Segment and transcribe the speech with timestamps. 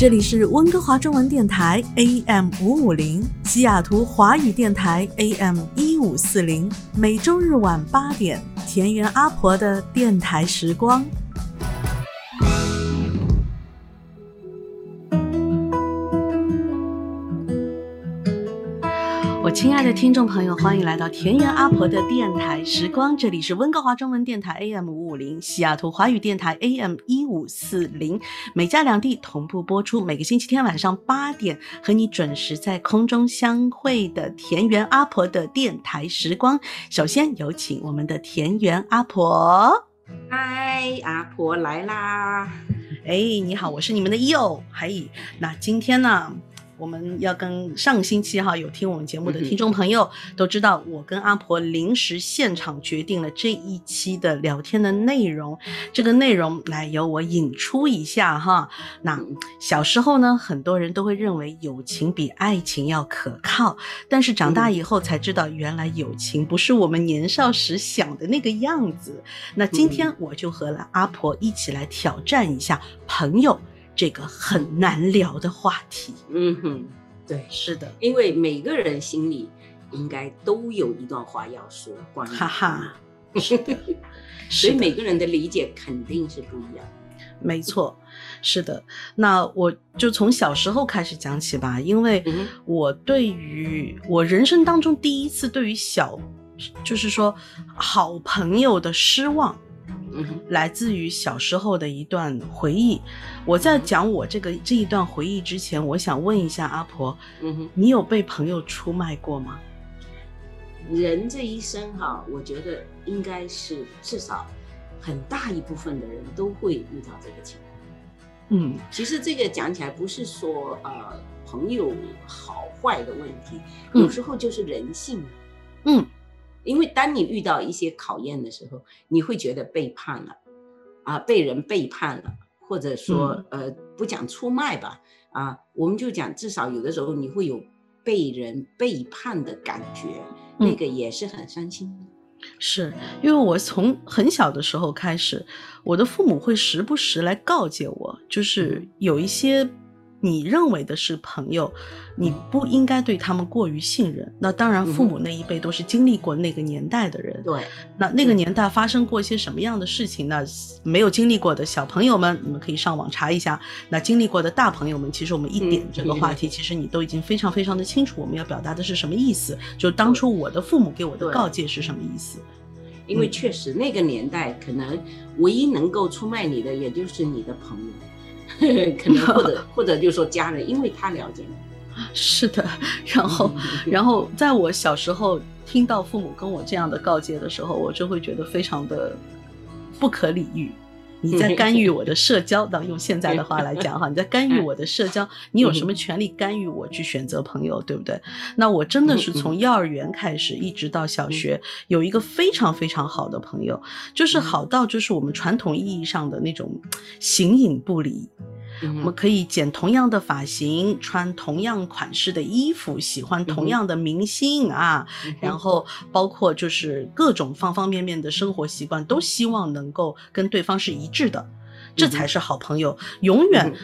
[0.00, 11.04] 这里是温哥华中文电台 AM 五五零，西雅图华语电台 AM 一五四零，每周日晚八点，田园阿婆的电台时光。
[19.60, 23.14] 亲爱的听众朋友，欢迎来到田园阿婆的电台时光。
[23.14, 28.18] 这里是温哥华中文电台 AM 五五零，西雅图华语电台 AM 一五四零，
[28.54, 30.02] 美加两地同步播出。
[30.02, 36.58] 每个星期天晚上八点，和你准时在空中相会的田园阿婆的电台时光。
[36.88, 39.70] 首先有请我们的田园阿婆。
[40.30, 42.50] 嗨，阿婆来啦！
[43.04, 44.62] 哎，你好，我是你们的友。
[44.72, 45.06] 嘿，
[45.38, 46.32] 那今天呢？
[46.80, 55.58] 我们要跟上个星期哈有听我们节目的听众朋友都知道，我跟阿婆临时现场决定了这一期的聊天的内容。
[55.92, 58.70] 这个内容来由我引出一下哈。
[59.02, 59.20] 那
[59.60, 63.76] 小时候呢，很多人都会认为友情比爱情要可靠，
[64.08, 69.22] 但是长大以后才知道，原来友情不是我们年少时想的那个样子。
[69.54, 73.60] 那今天我就和阿婆一起来挑战一下朋友。
[74.00, 76.84] 这个很难聊的话题，嗯哼，
[77.26, 79.50] 对，是的，因为每个人心里
[79.92, 82.94] 应该都有一段话要说，关于，哈哈，
[83.34, 83.76] 是的，
[84.48, 86.86] 所以每个人的理解肯定是不一样。
[87.42, 87.94] 没错，
[88.40, 88.82] 是的，
[89.16, 92.24] 那我就从小时候开始讲起吧，因为
[92.64, 96.18] 我对于我人生当中第一次对于小，
[96.82, 97.34] 就是说
[97.74, 99.54] 好朋友的失望。
[100.48, 103.00] 来自于小时候的一段回忆。
[103.44, 109.58] 我在讲我这个这一段回忆之前，我想问一下阿婆，嗯哼，你有被朋友出卖过吗？
[110.90, 114.46] 人这一生哈，我觉得应该是至少
[115.00, 117.70] 很大一部分的人都会遇到这个情况。
[118.48, 121.92] 嗯，其实这个讲起来不是说呃朋友
[122.26, 123.60] 好坏的问题，
[123.94, 125.22] 有时候就是人性。
[125.84, 126.04] 嗯。
[126.64, 130.36] 因为当你遇到一些考验的时候，你会觉得背叛了，
[131.04, 135.00] 啊，被人背叛了，或者说，呃，不讲出卖吧，
[135.32, 137.62] 啊，我们就讲，至少有的时候你会有
[138.04, 140.08] 被人背叛的感觉，
[140.58, 141.90] 那个也是很伤心。
[142.58, 145.44] 是因为我从很小的时候开始，
[145.84, 149.68] 我的父母会时不时来告诫我，就是有一些。
[150.20, 151.72] 你认为的是朋友，
[152.14, 154.30] 你不应该对他们过于信任。
[154.38, 157.42] 那当然，父母那一辈都是经历过那个年代的人。
[157.42, 157.62] 对，
[157.96, 160.44] 那那个年代发生过一些什么样的事情呢？
[160.82, 163.58] 没有经历过的小朋友们，你们可以上网查一下。
[163.88, 169.58] 那经历过的大朋友们，其实我们一点这个话题，其实你都已经非常非常的清楚，我们要表达的是什么意思？
[169.78, 172.38] 就当初我的父母给我的告诫是什么意思？
[173.06, 174.96] 因为确实那个年代，可能
[175.38, 177.92] 唯一能够出卖你的，也就是你的朋友。
[179.02, 181.54] 可能或者 或者就说家人，因为他了解你。
[182.14, 182.64] 是的，
[183.04, 183.50] 然后
[183.86, 189.14] 然后在我小时候听到父母跟我这样的告诫的时候，我就会觉得非常的
[189.98, 190.72] 不可理喻。
[191.22, 198.20] 你在干预我的社交，当用现在的话来讲哈，你在干预我的社交，你有什么权利干预我去选择朋友，对不对？
[198.56, 203.80] 那我真的是从幼儿园开始，一直到小学，有一个非常非常好的朋友，
[204.14, 206.80] 就是好到就是我们传统意义上的那种
[207.18, 208.28] 形影不离。
[208.82, 215.06] 我们可以剪同样的发型，穿同样款式的衣服，喜欢同样的明星啊，
[215.40, 221.48] 然后包括就是各种方方面面的生活习惯，都希望能够跟对方是一致的，
[221.94, 223.74] 这才是好朋友，永远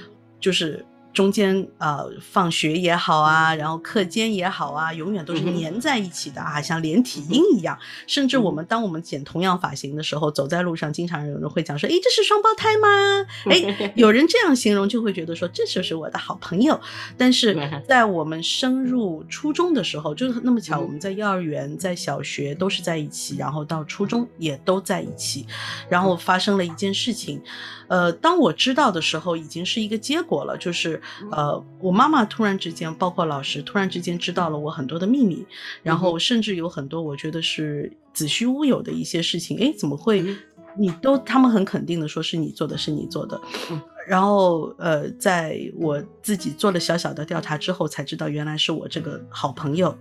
[0.41, 0.85] 就是。
[1.17, 7.79] 中间呃，放学也好啊，然后课间也好啊，永远都是粘在一起的啊，像连体婴一样。
[8.07, 12.89] 甚至我们当我们剪同样发型的时候，走在路上，经常有人会讲说：“诶，这是双胞胎吗？”
[13.49, 16.79] 诶，有人这样形容，就会觉得说这就是我的好朋友。
[17.17, 25.47] 但是在我们升入初中的时候，就是那么巧，我们在幼儿园、在小学都是在一起，然后到初中也都在一起，
[25.89, 27.41] 然后发生了一件事情。
[27.89, 31.01] 呃，当我知道的时候，已经是一个结果了，就是，
[31.31, 35.47] 呃，我妈妈突然之间，包括老师突然之间知道了我很多的秘密，
[35.83, 40.25] 然后甚至有很多我觉得是子虚乌有的一些事情，哎，怎么会？
[40.79, 43.41] 你都他们很肯定的说是你做的，是你做的，
[44.07, 49.97] 然后呃，在我自己做了小小的调查之后，才知道原来是我这个好朋友，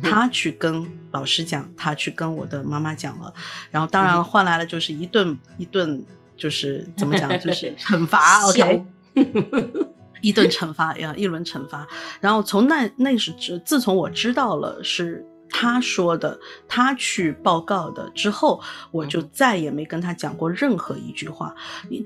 [0.00, 3.34] 他去跟老师讲，他去跟我的妈妈讲了，
[3.72, 6.00] 然后当然换来了就是一顿一顿
[6.40, 8.82] 就是怎么讲，就是 惩罚，OK，
[10.22, 11.86] 一顿惩罚呀，一轮惩罚。
[12.20, 15.24] 然后从那那是自自从我知道了是。
[15.52, 16.38] 他说的，
[16.68, 21.52] 他去报告的之后，我就再也没跟他讲过任何一句话。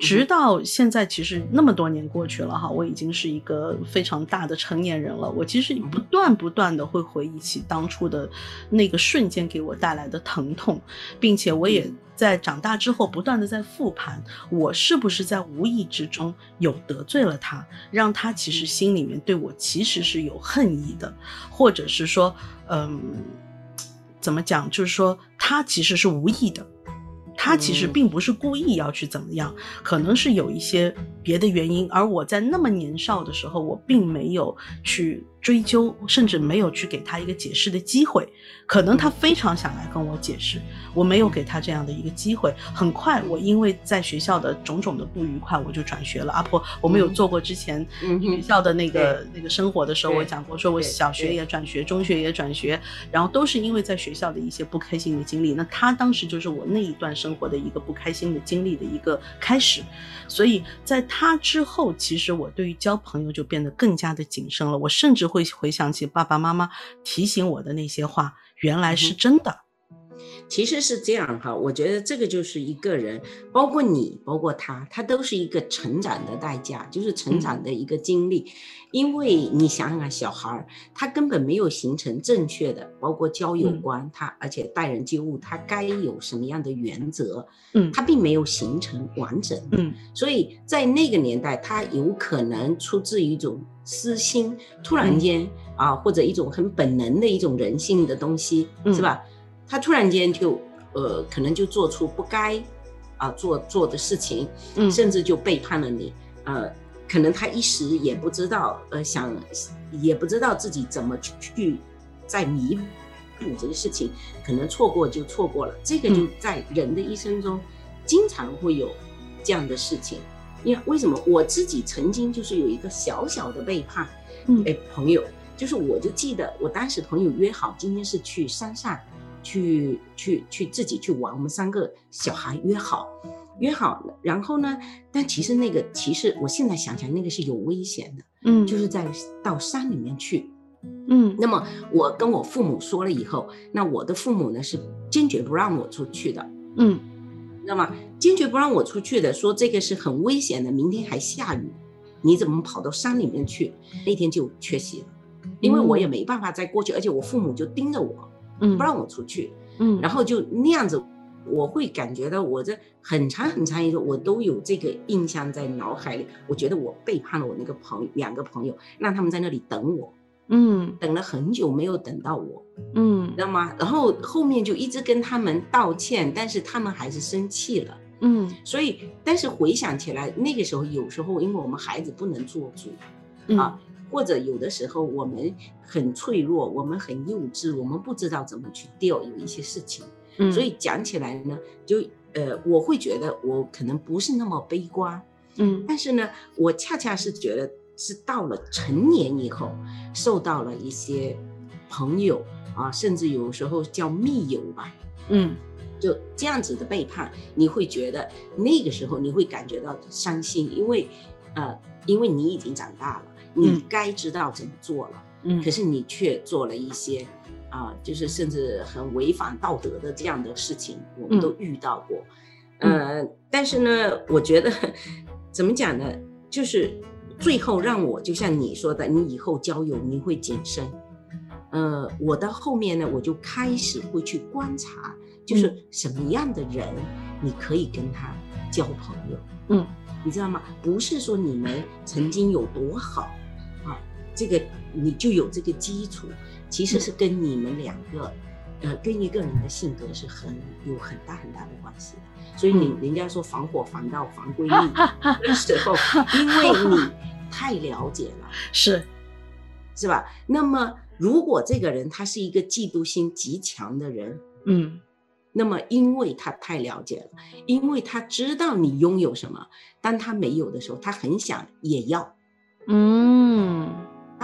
[0.01, 5.31] 直到现在，其实那么多年过去了哈，我已经是一个非常大的成年人了。
[5.31, 8.27] 我其实不断不断的会回忆起当初的
[8.71, 10.81] 那个瞬间给我带来的疼痛，
[11.21, 21.15] 并且我也在长大之后不断的在复盘，我是不是在无意之中有得罪了他，让他其实心里面对我其实是有恨意的，
[21.51, 22.35] 或者是说。
[22.67, 22.99] 嗯，
[24.21, 24.71] 怎么讲？
[24.71, 26.67] 就是说，他其实是无意的，
[27.37, 31.87] 他其实并不是故意要去怎么样，可能是有一些别的原因。
[31.91, 35.27] 而我在那么年少的时候，我并没有去。
[35.45, 38.27] 追究，甚至没有去给他一个解释的机会。
[38.67, 40.59] 可能他非常想来跟我解释，
[40.95, 42.51] 我没有给他这样的一个机会。
[42.75, 46.33] 很快，我因为在学校的种种的不愉快，我就转学了。
[46.33, 52.81] 阿婆，我们有做过之前学校的那个那个生活的时候，我讲过，说我小学也转学，中学也转学，
[53.13, 55.53] 然后都是因为在学校的一些不开心的经历。
[55.53, 59.83] 那他当时就是我那一段生活的一个不开心的经历的一个开始。
[60.27, 64.79] 所以在他之后，其实我对于交朋友就变得更加的谨慎了。
[64.79, 65.29] 我甚至。
[65.35, 66.71] 会回想起爸爸妈妈
[67.03, 69.64] 提醒我的那些话，原来是真的。
[70.49, 73.21] 其实是这样哈，我觉得这个就是一个人，
[73.53, 78.47] 包括你，包括他，他都是一个成长的代价，就是成长的一个经历。
[78.91, 95.45] 因为你想想看，小孩儿他根本没有形成正确的，包括交友观，他而且待人接物，他该有什么样的原则，嗯，他并没有形成完整，嗯，所以在那个年代，他有可能出自于一种私心，突然间
[95.77, 99.21] 啊，或者一种很本能的一种人性的东西，是吧？
[99.67, 100.61] 他突然间就，
[100.93, 102.63] 呃，可能就做出不该，
[103.17, 106.13] 啊，做做的事情，嗯，甚至就背叛了你，
[106.45, 106.71] 呃，
[107.09, 109.35] 可能他一时也不知道，呃，想
[109.91, 111.79] 也不知道自己怎么去
[112.27, 112.79] 再弥
[113.39, 114.11] 补这个事情，
[114.45, 115.75] 可能错过就错过了。
[115.83, 117.59] 这个就在人的一生中，
[118.05, 118.91] 经常会有
[119.43, 120.19] 这样的事情。
[120.63, 124.09] 因为为什么我自己曾经就是有一个小小的背叛，
[124.65, 125.23] 哎，朋友，
[125.59, 128.99] 就是我就记得我当时朋友约好今天是去山上。
[129.45, 133.07] 去去去自己去玩，我们三个小孩约好，
[133.61, 134.77] 约好了，然后呢？
[135.13, 139.07] 但其实那个其实我现在想想，那个是有危险的，嗯，就是在
[139.43, 140.51] 到山里面去，
[141.07, 141.37] 嗯。
[141.39, 144.81] 那么我跟我父母说了以后，那我的父母呢是
[145.11, 146.99] 坚决不让我出去的，嗯。
[147.67, 151.71] 那么坚决不让我出去的，说这个是很危险的，明天还下雨，
[152.23, 153.73] 你怎么跑到山里面去？
[154.05, 155.07] 那天就缺席了，
[155.61, 158.29] 因为我也没办法再过去，而且我父母就盯着我。
[158.61, 161.03] 嗯，不让我出去，嗯，然后就那样子，
[161.47, 166.27] 我会感觉到我这很长很长一个，我都有这个印象在脑海里。
[166.47, 170.13] 我觉得我背叛了我那个朋友，两个朋友，让他们在那里等我，
[170.49, 172.63] 嗯，等了很久没有等到我，
[172.95, 173.75] 嗯，知道吗？
[173.79, 183.79] 然后后面就一直跟他们道歉，但是他们还是生气了，嗯，所以但是回想起来，那个时候有时候因为我们孩子不能做主，啊。
[184.15, 185.53] 或者有的时候我们
[185.83, 190.07] 很脆弱，我们很幼稚，我们不知道怎么去调有一些事情，
[190.53, 192.01] 所以讲起来呢，就
[192.33, 195.21] 呃，我会觉得我可能不是那么悲观，
[195.57, 199.73] 嗯，但是呢，我恰恰是觉得是到了成年以后，
[200.15, 201.37] 受到了一些
[201.91, 202.41] 朋友
[202.77, 204.95] 啊，甚至有时候叫密友吧，
[205.29, 205.57] 嗯，
[205.99, 211.09] 就这样子的背叛，你会觉得那个时候你会感觉到伤心，因为
[211.57, 213.34] 呃，因为你已经长大了。
[213.55, 217.27] 你该知道怎么做了，嗯，可是你却做了一些，
[217.71, 222.19] 啊，就是甚至很违反道德的这样的事情，我们都遇到过，
[222.81, 224.73] 呃，但是呢，我觉得
[225.51, 226.05] 怎么讲呢？
[226.51, 227.01] 就是
[227.39, 230.89] 最后让我就像你说的，你以后交友你会谨慎，
[231.73, 235.15] 呃，我到后面呢，我就开始会去观察，
[235.47, 236.89] 就是什么样的人
[237.41, 238.35] 你可以跟他
[238.71, 239.87] 交朋友，嗯，
[240.25, 240.63] 你知道吗？
[240.83, 243.29] 不是说你们曾经有多好。
[244.35, 244.61] 这个
[244.93, 246.29] 你就有这个基础，
[246.69, 248.33] 其实是跟你们两个，
[248.83, 252.23] 呃，跟一个人的性格是很有很大很大的关系的。
[252.57, 255.95] 所以你人家说防火防盗防闺蜜的时候，
[256.39, 257.11] 因为你
[257.51, 259.05] 太了解了， 是
[259.97, 260.25] 是吧？
[260.47, 265.01] 那么如果这个人他是一个嫉妒心极强的人，嗯，
[265.53, 269.67] 那么因为他太了解了，因为他知道你拥有什么，
[270.01, 272.35] 当他没有的时候，他很想也要。
[272.87, 273.24] 嗯，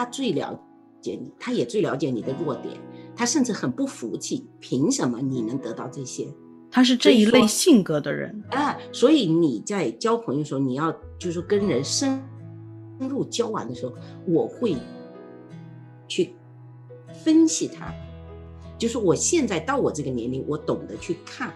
[0.00, 0.59] 他最了
[1.02, 2.75] 解你，他也最了解你的弱点，
[3.14, 6.26] 他甚至很不服气，凭什么你能得到这些？
[6.71, 12.19] 他是这一类性格的人啊，所以你在交朋友的时候，你要就是跟人深
[12.99, 13.92] 入交往的时候，
[14.26, 14.75] 我会
[16.09, 16.35] 去
[17.12, 17.92] 分析他。
[18.78, 21.52] 就是我现在到我这个年龄，我懂得去看，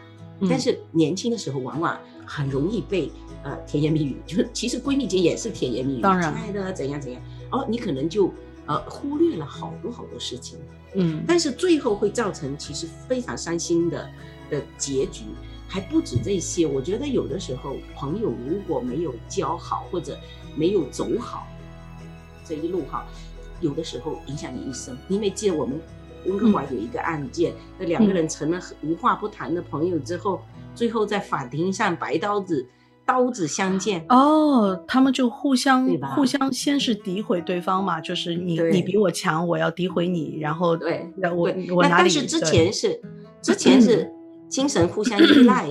[0.51, 3.11] 但是年轻的时候往往很容易被
[3.43, 7.23] 呃甜言蜜语，就是其实闺蜜间也是甜言蜜语，当然，亲爱的怎样怎样，
[7.55, 8.33] 哦，你可能就
[8.67, 10.59] 呃忽略了好多好多事情，
[10.95, 14.11] 嗯，但是最后会造成其实非常伤心的
[14.51, 15.25] 的结局，
[15.69, 16.67] 还不止这些。
[16.67, 20.19] 我觉得有的时候朋友如果没有交好或者
[20.57, 21.47] 没有走好
[22.45, 23.07] 这一路哈，
[23.61, 24.97] 有的时候影响你一生。
[25.09, 25.81] 因为记得我们。
[26.27, 30.41] 温哥华有一个案件，那两个人成了无话不谈的朋友之后，
[30.75, 32.67] 最后在法庭上白刀子
[33.07, 34.05] 刀子相见。
[34.09, 42.05] 哦，他们就互相互相先是诋毁对方嘛，就是你你比我强，我要诋毁你，然后对，我我哪里？
[42.05, 43.01] 但是之前是
[43.43, 44.11] 之前是
[44.49, 45.69] 精神互相依赖，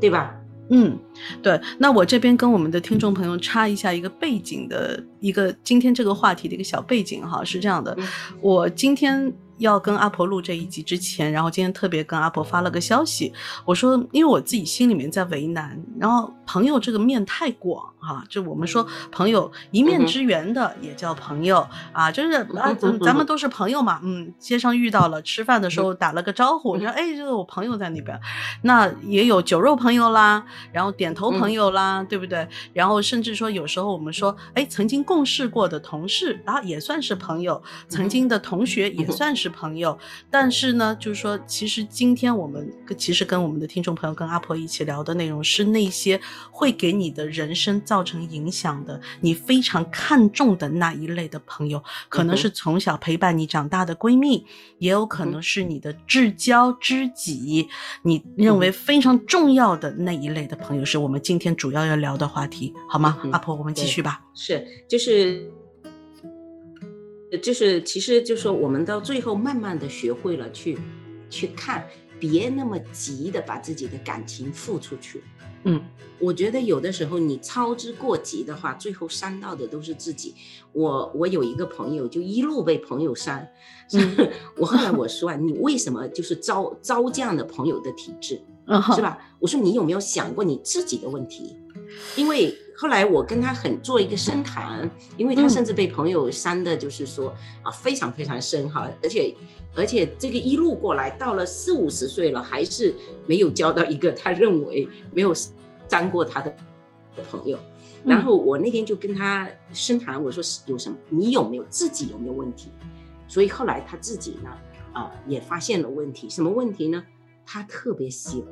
[0.00, 0.34] 对吧？
[0.70, 0.98] 嗯，
[1.42, 1.60] 对。
[1.78, 7.96] 那我这边跟我们的听众朋友插一下一个背景的一个今天这个话题的一个小背景哈，是这样的，
[8.40, 9.32] 我今天。
[9.58, 13.32] 要跟阿婆录这一集之前，然后今天特别跟阿婆发了个消息，
[13.64, 28.18] 我说，因为我自己心里面在为难，然后朋友这个面太广哈，就我们说朋友一面之缘的也叫朋友啊，就是啊，咱咱们都是朋友嘛，嗯，街上遇到了，吃饭的时候打了个招呼，说哎，这个我朋友在那边，
[28.62, 32.48] 那也有酒肉朋友啦，然后点头朋友啦，对不对？
[32.72, 39.50] 然后甚至说有时候我们说，哎，曾经共事过的同事啊，也算是朋友，曾经的同学也算是。
[39.58, 39.98] 朋友，
[40.30, 54.44] 但是呢，就是说，其实今天我们其实跟我们的听众朋友跟阿婆一起聊的内容是那些会给你的人生造成影响的，你非常看重的那一类的朋友，可能是从小陪伴你长大的闺蜜，
[54.78, 57.68] 也有可能是你的至交知己，
[58.02, 63.18] 你认为非常重要的那一类的朋友，是我们今天主要要聊的话题，好吗？
[63.32, 64.22] 阿婆，我们继续吧。
[64.34, 65.50] 是，就是。
[67.42, 70.78] 就是，其实就说，我们到最后慢慢的学会了去，
[71.28, 71.86] 去看，
[72.18, 75.22] 别那么急的把自己的感情付出去。
[75.64, 75.80] 嗯，
[76.18, 80.34] 我觉得有的时候你操之过急的话，最后伤到的都是自己。
[80.72, 83.46] 我我有一个朋友，就一路被朋友伤。
[84.56, 88.40] 我后来我说啊，你为什么就是招招这样的朋友的体质，
[88.94, 89.18] 是吧？
[89.40, 91.56] 我说你有没有想过你自己的问题？
[92.16, 92.56] 因为。
[92.80, 99.34] 后来我跟他很做一个深谈，因为他甚至被朋友伤的，就是说啊非常非常深哈，而且
[99.74, 102.94] 而且这个一路过来，到了四五十岁了，还是
[103.26, 105.34] 没有交到一个他认为没有
[105.88, 106.54] 伤过他的
[107.28, 107.58] 朋友。
[108.04, 110.96] 然后我那天就跟他深谈，我说有什么？
[111.08, 112.70] 你有没有自己有没有问题？
[113.26, 114.50] 所以后来他自己呢，
[114.92, 117.02] 啊也发现了问题，什么问题呢？
[117.44, 118.44] 他特别喜。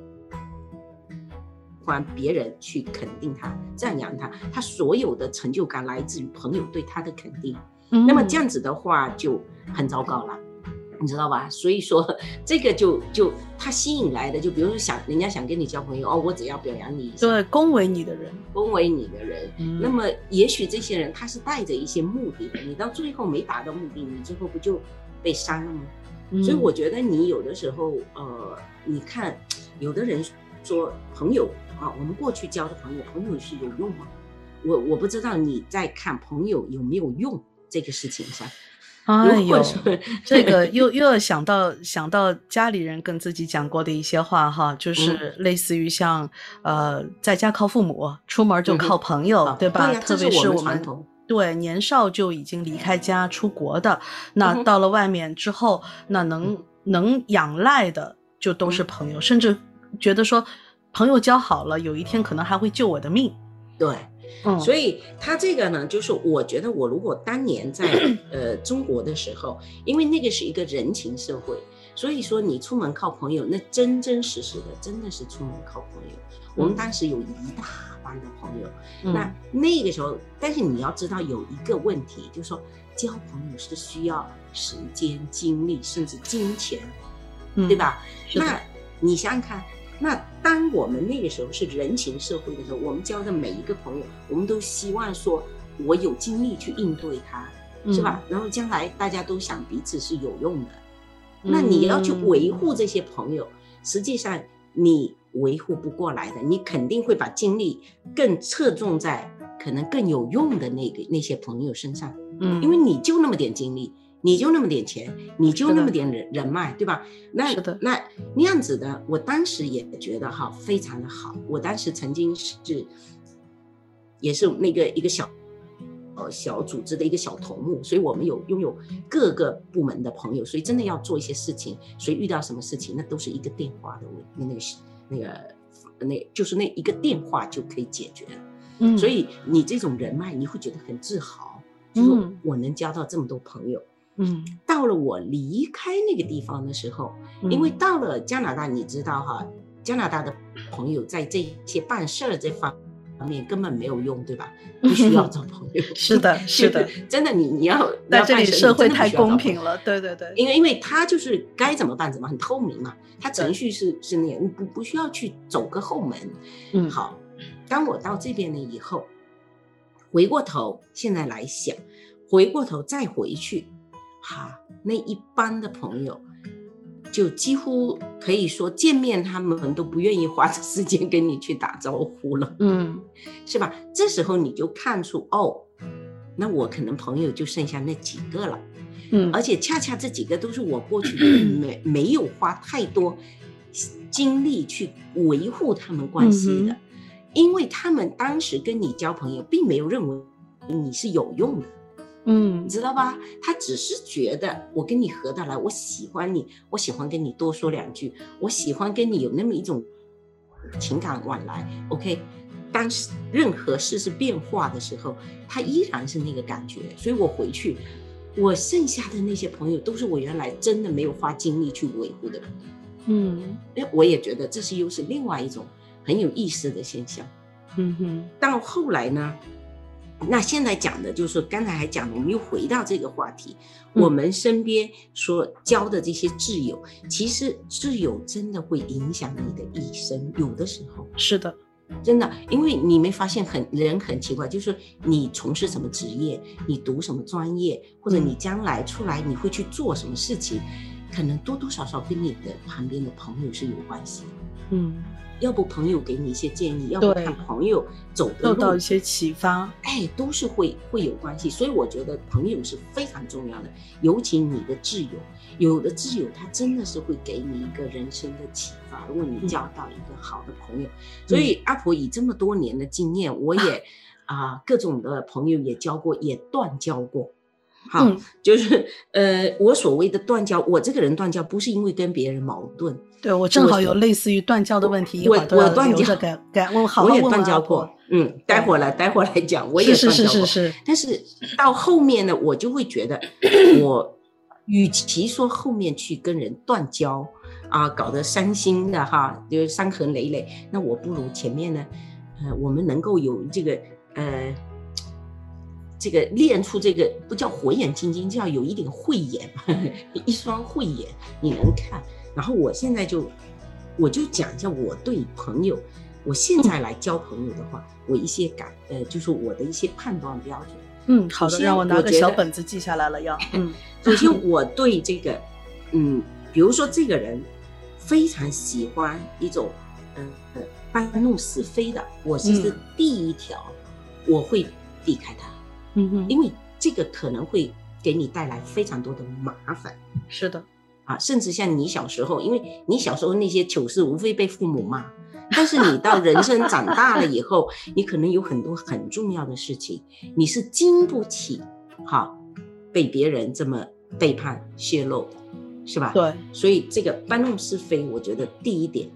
[1.86, 7.56] 欢别人去肯定他、赞扬他，他所有的成就感来自于朋友对他的肯定。
[7.88, 9.40] 那么这样子的话就
[9.72, 10.36] 很糟糕了，
[11.00, 11.48] 你知道吧？
[11.48, 12.04] 所以说
[12.44, 19.48] 这个就就他吸引来的，就比如说想人家想跟你交朋友哦，我只要表扬你，对，恭维你的人，恭维你的人。
[19.80, 24.80] 那么也许这些人他是带着一些目的的，你到最后没达到目的，你最后不就
[25.22, 25.82] 被删了吗？
[26.42, 29.38] 所以我觉得你有的时候，呃，你看
[29.78, 30.24] 有的人
[30.64, 31.48] 说朋友。
[31.80, 34.06] 啊，我们过去交的朋友，朋友是有用吗？
[34.64, 37.40] 我我不知道你在看朋友有没有用
[37.70, 38.48] 这个事情上。
[39.04, 39.62] 哎呦，
[40.24, 46.28] 这个 又又要想到想到家里人跟自己讲过的一些话哈，就是类似于像
[46.62, 49.94] 呃，在家靠父母，出门就靠朋友，对吧？
[50.00, 50.82] 特别是我们
[51.28, 54.00] 对年少就已经离开家出国的，
[54.34, 59.56] 那到了外面之后，那能能仰赖的就都是朋友，甚至
[60.00, 60.44] 觉得说。
[60.96, 63.30] 朋友交好了，有一天可能还会救我的命。
[63.78, 63.94] 对，
[64.46, 67.84] 嗯，所以他这个呢，就是我觉得我如果当年在
[68.32, 71.54] 呃中国的时候，因为那个是一个人情社会，
[71.94, 76.16] 所以说你出门靠朋友，那真真实实的真的是出门靠朋友。
[76.54, 77.64] 我们当时有一大
[78.02, 82.58] 帮的朋友，那那个时候，但是你要知道有一个问题，就是说
[82.96, 86.80] 交朋友是需要时间、精力，甚至金钱，
[87.54, 88.02] 对吧？
[88.34, 88.58] 那
[88.98, 89.62] 你想想看。
[89.98, 95.42] 那当我们那个时候是人情社会的时候，我们交的每一个朋友，我们都希望说，
[95.84, 97.48] 我有精力去应对他，
[97.92, 98.22] 是吧？
[98.28, 100.70] 然后将来大家都想彼此是有用的，
[101.42, 103.46] 那你要去维护这些朋友，
[103.82, 104.38] 实际上
[104.74, 107.80] 你维护不过来的，你肯定会把精力
[108.14, 112.14] 更侧重在可能更有用的那个那些朋友身上。
[112.40, 113.92] 嗯，因为你就那么点精力，
[114.22, 117.04] 你就那么点钱，你就那么点人人脉，对吧？
[117.32, 118.04] 那，那
[118.34, 121.36] 那样子的，我当时也觉得哈非常的好。
[121.46, 122.56] 我当时曾经是
[124.20, 125.28] 也是那个一个小
[126.16, 128.76] 呃小组织的一个小头目，所以我们有拥有
[129.08, 134.06] 各个部门的朋友，所以真的要做一些事情，所以遇到什么事情，那都是一个电话的
[134.36, 134.60] 问那个
[135.08, 138.32] 那个那就是那一个电话就可以解决了。
[138.80, 141.54] 嗯，所以你这种人脉，你会觉得很自豪。
[141.94, 142.10] 就是
[142.42, 143.84] 我能交到这么多朋友，嗯，
[144.64, 147.14] 到了我离开那个地方的时候，
[147.50, 149.46] 因为到了加拿大，你知道哈，
[149.82, 150.34] 加拿大的
[150.70, 152.74] 朋友在这些办事儿这方
[153.26, 154.52] 面根本没有用，对吧？
[154.80, 155.82] 不需要 找朋友。
[155.94, 160.32] 是的， 是的，真的，你你要在这里社会太公平了，对对对。
[160.36, 166.18] 因为因为他就是该怎么办怎么很透明嘛，他程序是是那样，不不需要去走个后门。
[166.72, 167.18] 嗯，好，
[167.68, 169.04] 当我到这边了以后。
[170.12, 171.76] 回过头，现在来想，
[172.30, 173.66] 回过头再回去，
[174.28, 176.20] 哈，那一般的朋友，
[177.12, 183.00] 就几乎可以说见面，他们都不愿意花时间跟你去打招呼了，嗯，
[183.46, 183.72] 是吧？
[183.94, 185.56] 这时候你就看出，哦，
[186.36, 188.58] 那我可能朋友就剩下那几个了，
[189.12, 193.16] 嗯，而且恰恰这几个都是我过去没 没有花太多
[194.10, 196.76] 精力去维护他们关系的。
[197.32, 200.20] 因为他们当时跟你交朋友，并没有认为
[200.68, 201.66] 你是有用的，
[202.26, 203.18] 嗯，你知道吧？
[203.40, 209.82] 他只是觉得我跟你合得来，我喜欢你，我喜欢跟你多说两句，我喜欢跟你有那么一种
[210.78, 211.66] 情感往来。
[211.88, 212.20] OK，
[212.72, 212.88] 当
[213.32, 215.16] 任何事是变化的时候，
[215.48, 216.80] 他依然是那个感觉。
[216.96, 217.76] 所以我回去，
[218.36, 222.40] 我剩下的那些朋友，都是我原来真的没有花精力去维护的。
[223.06, 225.64] 嗯，哎，我也觉得这是又是另外一种。
[226.04, 227.26] 很有意思的现象，
[227.76, 228.28] 嗯哼。
[228.38, 229.34] 到后来呢，
[230.28, 233.54] 那现在讲的就是刚才还讲的，我们又回到这个话题，
[233.92, 241.06] 我们身边所交的这些挚友，其实挚友真的会影响你的一生，有的时候。
[241.16, 241.54] 是的，
[242.02, 250.60] 真的，因为你没发现很人很奇怪，就是你从事什么职业，你读什么专业，或者你将来出来你会去做什么事情，
[251.14, 254.24] 可能多多少少跟你的旁边的朋友是有关系，
[254.70, 254.96] 嗯。
[255.40, 261.50] 要不朋友给你一些建议，要不看朋友走的路，受到一些启发，哎，都是会会有关系。
[261.50, 263.70] 所以我觉得朋友是非常重要的，
[264.00, 265.18] 尤其你的挚友，
[265.58, 269.06] 有的挚友他真的是会给你一个人生的启发。
[269.08, 270.88] 如果你交到一个好的朋友，
[271.26, 273.84] 所以阿婆以这么多年的经验，我也
[274.26, 277.30] 啊各种的朋友也交过，也断交过。
[277.88, 278.10] 好，
[278.42, 291.20] 就是呃，我所谓的断交，我这个人断交不是因为跟别人矛盾，对我正好有类似于断交的问题，我我断交，改改问 好，我也断交过，嗯，待会儿来待会儿来讲，我也断交过，是是是是，但是
[291.56, 293.20] 到后面呢，我就会觉得，
[293.80, 294.18] 我
[294.66, 297.26] 与其说后面去跟人断交
[297.68, 301.86] 啊，搞得伤心的哈，就是伤痕累累，那我不如前面呢，
[302.44, 303.78] 呃，我们能够有这个
[304.14, 304.54] 呃。
[305.98, 309.50] 这个练出这个不叫火眼金睛，叫有一点慧眼，
[310.26, 311.08] 一双慧眼
[311.40, 312.02] 你能看。
[312.34, 313.30] 然后我现在就，
[313.96, 315.78] 我就讲一下我对朋友，
[316.22, 320.76] 我现在来交朋友的话，我一些感，呃，就是我的一些判断标准。
[321.06, 323.22] 嗯，好的，让我拿个小本子记下来了。
[323.22, 325.40] 要， 嗯，首先我对这个，
[325.92, 327.42] 嗯，比如说这个人
[327.96, 329.70] 非常喜欢一种，
[330.16, 330.30] 嗯，
[330.92, 333.64] 搬弄是非的，我其实第一条
[334.26, 334.66] 我会
[335.04, 335.48] 避开他。
[335.96, 339.92] 嗯哼，因为这个可能会给你带来非常多的麻烦。
[340.28, 340.62] 是的，
[341.04, 345.04] 啊，甚至像你小时候，因为你小时候那些糗事无非被父母骂，
[345.50, 350.02] 但是你到人生长大了以后， 你可能有很多很重要的事情，
[350.36, 351.60] 你是经不起
[352.04, 352.38] 好
[352.92, 353.84] 被别人这么
[354.18, 355.36] 背叛泄露的，
[355.86, 356.12] 是吧？
[356.12, 359.08] 对，所以这个搬弄是非，我觉得第一点。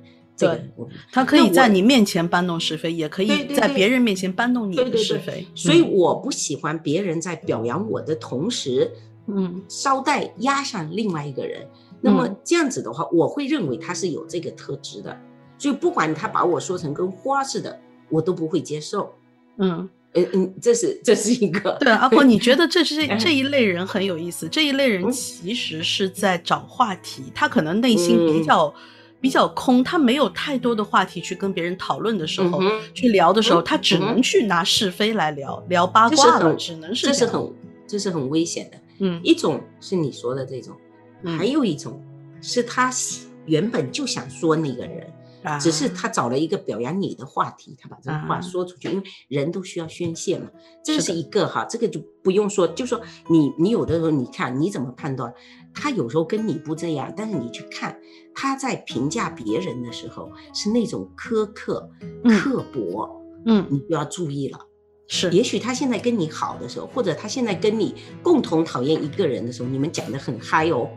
[0.46, 0.70] 对，
[1.12, 5.46] 他可以在你面前搬弄是非，也可以在别人面前搬弄你的是非。
[5.54, 8.90] 所以我不喜欢别人在表扬我的同时，
[9.26, 11.66] 嗯，捎带压上另外一个人。
[12.00, 15.16] 那么这样子的话，我会认为他是有这个特质的。
[15.58, 19.14] 所以不管他把我说成跟花似的，我都不会接受。
[19.58, 21.76] 嗯嗯嗯，这是这是一个。
[21.78, 24.48] 对，阿婆，你觉得这是 这一类人很有意思？
[24.48, 28.72] 这一类人其实是在找话题，他可能内心比较。
[29.20, 32.60] 比较空，他没有太多的话题去跟别人讨论的时候，
[32.94, 37.52] 去聊的时候，他只能去拿是非来聊，聊八卦了，只能是这是很
[37.86, 38.78] 这是很危险的。
[38.98, 40.76] 嗯，一种是你说的这种，
[41.38, 42.02] 还有一种
[42.40, 42.90] 是他
[43.46, 45.12] 原本就想说那个人，
[45.58, 50.48] 只是他找了一个表扬你的话题，他把这个话说出去，因为人都需要宣泄嘛。
[50.84, 55.32] 这是一个哈，这个就不用说，就说你你有的时候你看你怎么判断，
[55.74, 57.98] 他有时候跟你不这样，但是你去看
[58.34, 61.90] 他在评价别人的时候是那种苛刻、
[62.24, 64.58] 刻薄，嗯，你就要注意了。
[65.06, 70.88] 是，也许他现在跟你好的时候，或者他现在跟你共同讨厌一个人的时候，你们讲的很嗨哦，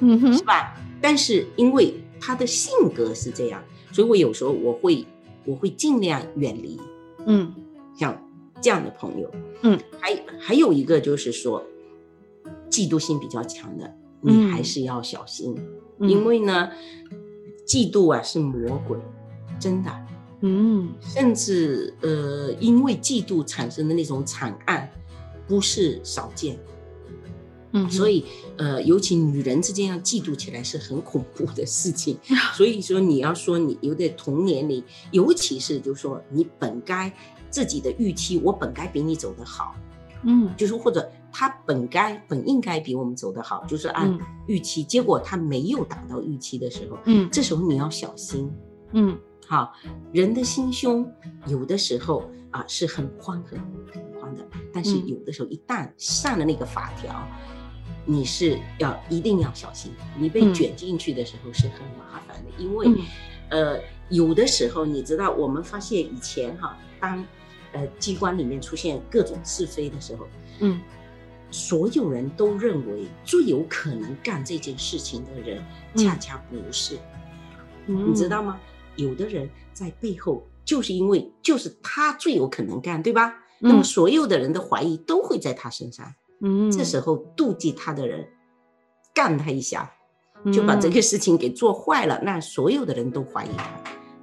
[0.00, 0.76] 嗯哼，是吧？
[1.00, 3.62] 但是因为他的性格是这样。
[3.90, 5.06] 所以我有时候我会
[5.44, 6.80] 我会尽量远离，
[7.26, 7.52] 嗯，
[7.94, 8.22] 像
[8.60, 9.30] 这样的朋友，
[9.62, 11.62] 嗯，还还有一个就是说，
[12.70, 15.54] 嫉妒心比较强的，你还是要小心，
[16.02, 16.70] 因为呢，
[17.66, 18.98] 嫉妒啊是魔鬼，
[19.58, 19.90] 真的，
[20.40, 24.90] 嗯，甚至呃，因为嫉妒产生的那种惨案，
[25.46, 26.58] 不是少见。
[27.74, 28.24] 嗯，所以，
[28.58, 32.18] 呃，尤其女人之间要嫉妒起来是很恐怖的事情。
[32.54, 37.10] 所以说，你要说你有点同年龄，尤其是就说你本该
[37.48, 39.74] 自己的预期，我本该比你走得好，
[40.24, 48.52] 嗯，就是或者他本该本应该比我们走得好，就是按预期，结果他没有达到预期的时候，嗯，这时候你要小心，
[48.92, 49.72] 嗯，好，
[50.12, 51.10] 人的心胸
[51.46, 53.58] 有的时候啊是很宽很
[54.20, 57.26] 宽的，但是有的时候一旦上了那个法条。
[58.04, 62.88] 你是要一定要小心，你被卷进去的时候是很麻烦的，因为，
[63.48, 67.24] 呃，有的时候你知道，我们发现以前哈，当，
[67.70, 70.26] 呃，机关里面出现各种是非的时候，
[70.58, 70.80] 嗯，
[71.52, 75.62] 所有人都认为最有可能干这件事情的人，
[75.94, 76.98] 恰恰不是，
[77.86, 78.58] 你知道吗？
[78.96, 83.34] 有的人在背后就是因为就是他最有可能干，对吧？
[83.60, 86.12] 那么所有的人的怀疑都会在他身上。
[86.40, 88.26] 嗯，这时候妒忌他的人
[89.14, 89.92] 干他一下，
[90.52, 93.70] 就把这个事情给做坏了，那所有的人都怀疑他。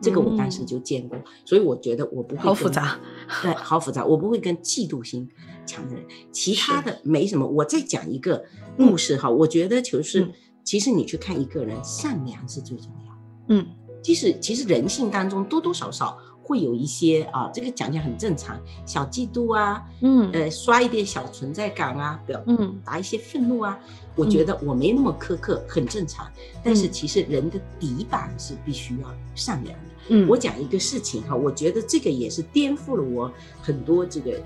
[0.01, 2.41] 这个我当时就见过，所以我觉得我不会。
[2.41, 2.97] 好复杂，
[3.41, 4.05] 对，好复杂。
[4.05, 5.29] 我不会跟嫉妒心
[5.69, 7.45] 强的人，其他的没什么。
[7.45, 8.43] 我再讲一个
[8.75, 10.27] 故事哈，我觉得就是，
[10.63, 13.13] 其实你去看一个人，善良是最重要。
[13.49, 13.65] 嗯，
[14.01, 16.17] 即使其实人性当中多多少少。
[16.41, 23.77] 会有一些啊，这个讲起来很正常，小嫉妒啊，嗯，呃，刷一点小存在感啊，表嗯，打一些愤怒啊，
[24.15, 26.27] 我觉得我没那么苛刻，很正常。
[26.63, 29.89] 但是其实人的底板是必须要善良的。
[30.09, 34.41] 嗯，我讲一个事情哈，我觉得这个也是颠覆了我很多这个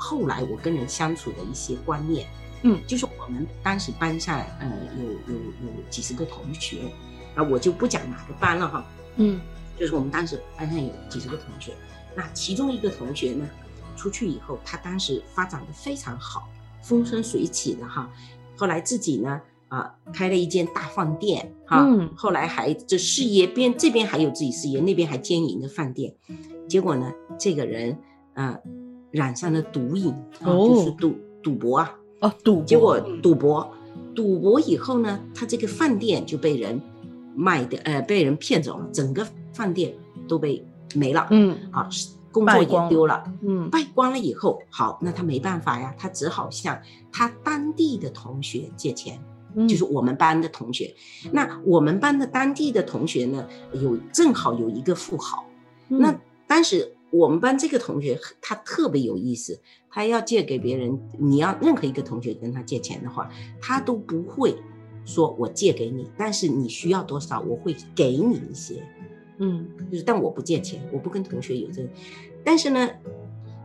[0.00, 2.26] 后来我跟人相处的一些观念。
[2.62, 6.92] 嗯，就是我们当时班上呃有有有几十个同学，
[7.34, 8.84] 啊，我就不讲哪个班了哈。
[9.16, 9.40] 嗯。
[9.78, 11.72] 就是我们当时班上有几十个同学，
[12.14, 13.48] 那其中一个同学呢，
[13.96, 16.50] 出去以后，他当时发展的非常好，
[16.82, 18.10] 风生水起的哈。
[18.58, 21.78] 后来自己呢，啊，开了一间大饭店哈。
[21.82, 22.12] 嗯。
[22.14, 26.14] 后来还这事业边这边还有自己事业，那边还经营着饭店。
[26.68, 27.98] 结果呢，这个人
[28.34, 28.58] 啊，
[29.10, 31.96] 染上了毒瘾啊，就是赌赌博啊。
[32.20, 32.62] 哦，赌。
[32.64, 33.70] 结果赌博，
[34.14, 36.80] 赌博以后呢，他这个饭店就被人
[37.34, 39.26] 卖掉，呃，被人骗走了，整个。
[39.52, 39.92] 饭店
[40.28, 41.86] 都被没了，嗯，啊，
[42.30, 49.20] 工作也丢了，嗯，败光了以后，好，那他没办法呀，他只好向他当地的同学借钱，
[49.68, 50.94] 就是我们班的同学。
[51.32, 55.44] 那我们班的当地的同学呢，有正好有一个富豪。
[55.88, 64.56] 那当时我们班这个同学他特别有意思，他要借给别人，你要任何一个同学跟他借钱的话，他都不会
[65.04, 68.82] 说我借给你，但是你需要多少，我会给你一些。
[69.38, 71.88] 嗯，就是，但我不借钱，我不跟同学有这个，
[72.44, 72.88] 但是呢，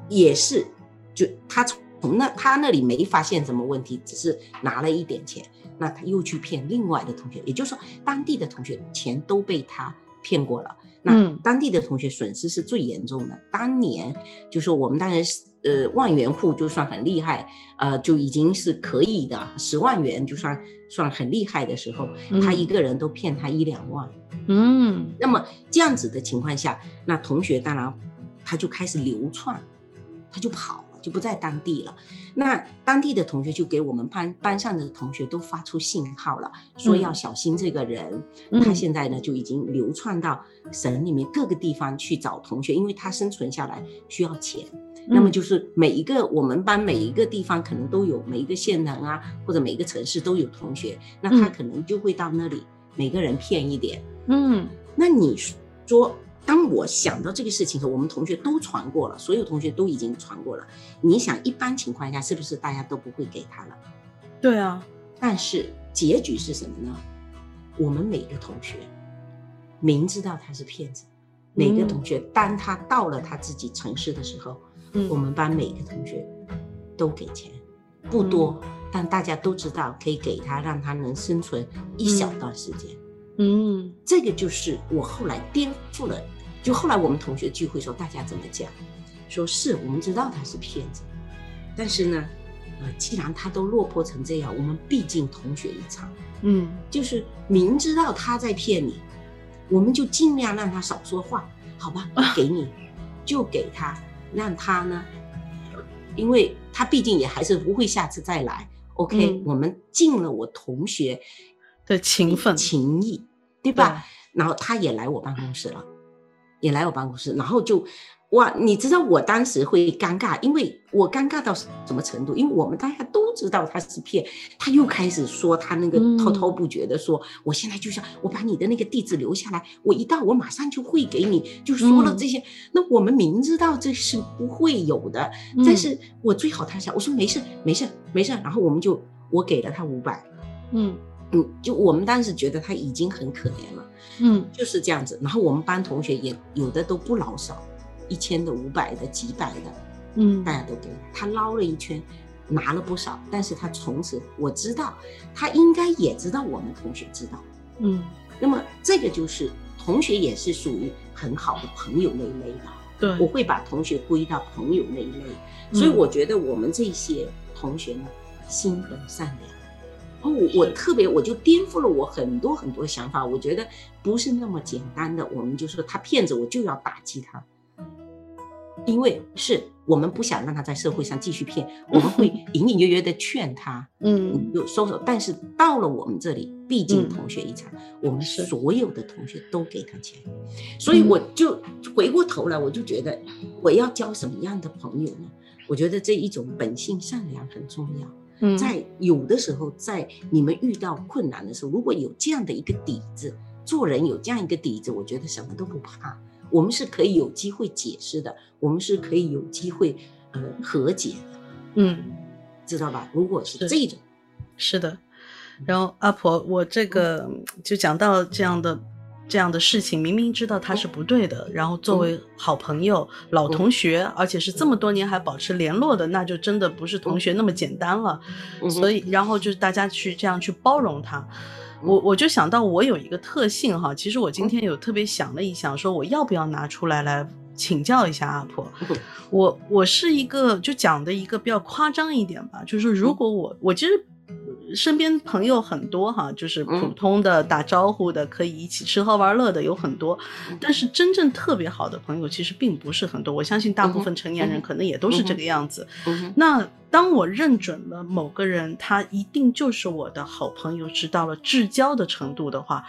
[0.09, 0.65] 也是，
[1.13, 5.43] 就他从从那他那里没发现什么问题，只是拿了一点钱，
[5.79, 9.95] 那他又去骗另外的同学，也就是说，当地的同学钱都被他
[10.25, 13.39] 骗过了，那当地的同学损失是最严重的。
[13.51, 14.15] 当年
[14.49, 15.43] 就说我们当然是。
[15.65, 19.35] 呃，万元户就算很厉害，呃，就已经是可以的。
[19.57, 20.55] 十万元就算
[20.91, 22.07] 算很厉害的时候，
[22.39, 24.07] 他一个人都骗他一两万。
[24.47, 27.91] 嗯，那么这样子的情况下，那同学当然
[28.43, 29.59] 他就开始流窜，
[30.31, 31.95] 他就跑了，就不在当地了。
[32.33, 38.23] 那当地的同学就给我们班班上的同学都发出信号了，说要小心这个人。
[38.63, 44.65] 他现在呢就已经流窜到省里面各个地方去找同学，因为他生存下来需要钱。
[45.07, 52.63] 那么就是每一个我们班每一个地方可能都有每一个县城啊，或者每一个城市都有同学，那他可能就会到那里，
[52.95, 54.01] 每个人骗一点。
[54.25, 55.37] 嗯，那你
[55.85, 60.67] 说，当我想到这个事情的时候，我们同学都传过了，所有同学都已经传过了。
[61.01, 63.77] 你想，一般情况下是不是大家都不会给他了？
[64.41, 64.85] 对啊，
[65.19, 66.95] 但是结局是什么呢？
[67.77, 68.75] 我们每个同学
[69.79, 71.05] 明知道他是骗子。
[71.57, 74.59] 每个同学，当他到了他自己城市的时候，
[75.09, 76.27] 我们班每个同学
[76.97, 77.49] 都给钱，
[78.11, 78.59] 不多，
[78.91, 81.65] 但大家都知道可以给他，让他能生存
[81.97, 82.91] 一小段时间。
[83.37, 86.21] 嗯，这个就是我后来颠覆了。
[86.65, 88.67] 就后来我们同学聚会时候，大家怎么讲？
[89.29, 91.03] 说是我们知道他是骗子，
[91.77, 92.25] 但是呢，
[92.81, 98.95] 呃，既然他都落魄成这样，我们毕竟同学一场，嗯，就是明知道他在骗你。
[99.69, 101.47] 我们就尽量让他少说话，
[101.77, 102.09] 好吧？
[102.35, 102.67] 给你，
[103.23, 103.95] 就给他，
[104.33, 105.05] 让他呢，
[106.15, 108.67] 因为他毕竟也还是不会下次再来。
[108.95, 111.21] OK，我们尽了我同学
[111.85, 113.23] 的情分情谊，
[113.61, 114.03] 对吧？
[114.33, 115.83] 然后他也来我办公室了，
[116.59, 117.85] 也来我办公室，然后就。
[118.31, 122.35] 哇，你知道我当时会尴尬，因为我尴尬到什么程度？
[122.35, 124.25] 因为我们大家都知道他是骗，
[124.57, 132.41] 他又开始说他那个滔滔不绝的说，我现在就想我把你的那个地址留下来，我一到我马上就会给你，就说了这些。
[132.73, 135.31] 那我们明知道这是不会有的，
[135.63, 140.21] 但是我最好他想，我说没事没事没事，然后我们就我给了他五百，
[140.71, 140.97] 嗯
[141.35, 143.85] 嗯，就我们当时觉得他已经很可怜了，
[144.19, 145.19] 嗯，就是这样子。
[145.21, 147.61] 然后我们班同学也有的都不老少。
[148.07, 149.73] 一千的、五百的、几百的，
[150.13, 151.99] 嗯，大家都给他捞了一圈，
[152.47, 153.19] 拿了不少。
[153.31, 154.93] 但是他从此我知道，
[155.33, 157.43] 他应该也知道我们同学知道，
[157.79, 158.03] 嗯。
[158.39, 159.49] 那么这个就是
[159.83, 162.67] 同学也是属于很好的朋友那一类的，
[162.99, 165.25] 对，我会把同学归到朋友那一类。
[165.73, 168.05] 所以我觉得我们这些同学呢，
[168.47, 169.54] 心很善良。
[170.25, 173.23] 哦，我特别我就颠覆了我很多很多想法。
[173.23, 173.65] 我觉得
[174.01, 177.43] 不是那么简单的，我们就说他骗子，我就要打击他。
[178.85, 185.01] 因为是我们不想让他在社会上继续骗，我们会 隐隐约约的劝他，嗯，就收手。
[185.05, 190.19] 但是到了我们这里，毕竟同学一场，我们所有的同学都给他钱，
[190.79, 191.59] 所以我就
[191.95, 193.19] 回过头来，我就觉得
[193.61, 195.31] 我要交什么样的朋友呢？
[195.67, 198.07] 我觉得这一种本性善良很重要。
[198.39, 206.17] 嗯，在有的时候，在你们遇到困难的时候，如果有这样的一个底子，做人有这样一个底子，我觉得什么都不怕。
[206.51, 209.95] 我们是可以有机会解释的，我们是可以有机会
[210.31, 211.39] 呃和解的，
[211.75, 211.97] 嗯，
[212.65, 213.09] 知道吧？
[213.13, 213.97] 如果是这种，
[214.57, 214.97] 是的。
[215.65, 217.29] 然后阿婆，我这个
[217.63, 218.77] 就讲到这样的
[219.27, 228.19] 这样的事情，明明知道他是不对的，然后作为好朋友、老同学，而且是这么多年还保持联络的，那就真的不是同学那么简单了。
[228.69, 231.27] 所以，然后就是大家去这样去包容他。
[231.81, 238.71] 我我就想到我有一个特性哈，其实我今天有特别想了一想，说我要不要拿出来来请教一下阿婆。
[239.31, 244.05] 我我是一个就讲的一个比较夸张一点吧，就是如果我我其实。
[244.75, 250.17] 身边朋友很多哈，就是普通的打招呼的，可以一起吃喝玩乐的有很多，
[250.59, 253.33] 但是真正特别好的朋友其实并不是很多。
[253.33, 255.87] 我相信大部分成年人可能也都是这个样子。
[256.35, 262.83] 那当我认准了某个人，他一定就是我的好朋友，直到了至交的程度的话，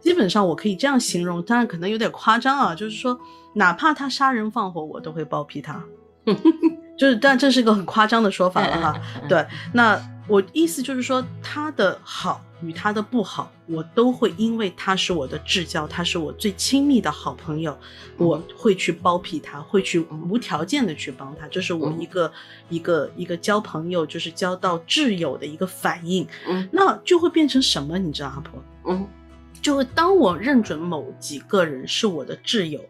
[0.00, 3.18] 基本上我可以这样形容，当然可能有点夸张啊，就是说，
[3.54, 5.82] 哪怕他杀人放火，我都会包庇他。
[6.96, 9.00] 就是，但这是个很夸张的说法了哈。
[9.28, 10.00] 对，那。
[10.28, 17.76] 我意思就是说，他的好与他的不好，我都会因为他是我的至交，他是我最亲密的好朋友，
[18.16, 22.32] 我会去包庇他，会去无条件的去帮他，这是我一个
[22.68, 26.26] 一个一个交朋友，就是交到挚友的一个反应。
[26.48, 27.96] 嗯，那就会变成什么？
[27.98, 28.62] 你知道，阿婆？
[28.88, 29.06] 嗯，
[29.62, 32.80] 就会当我认准某几个人是我的挚友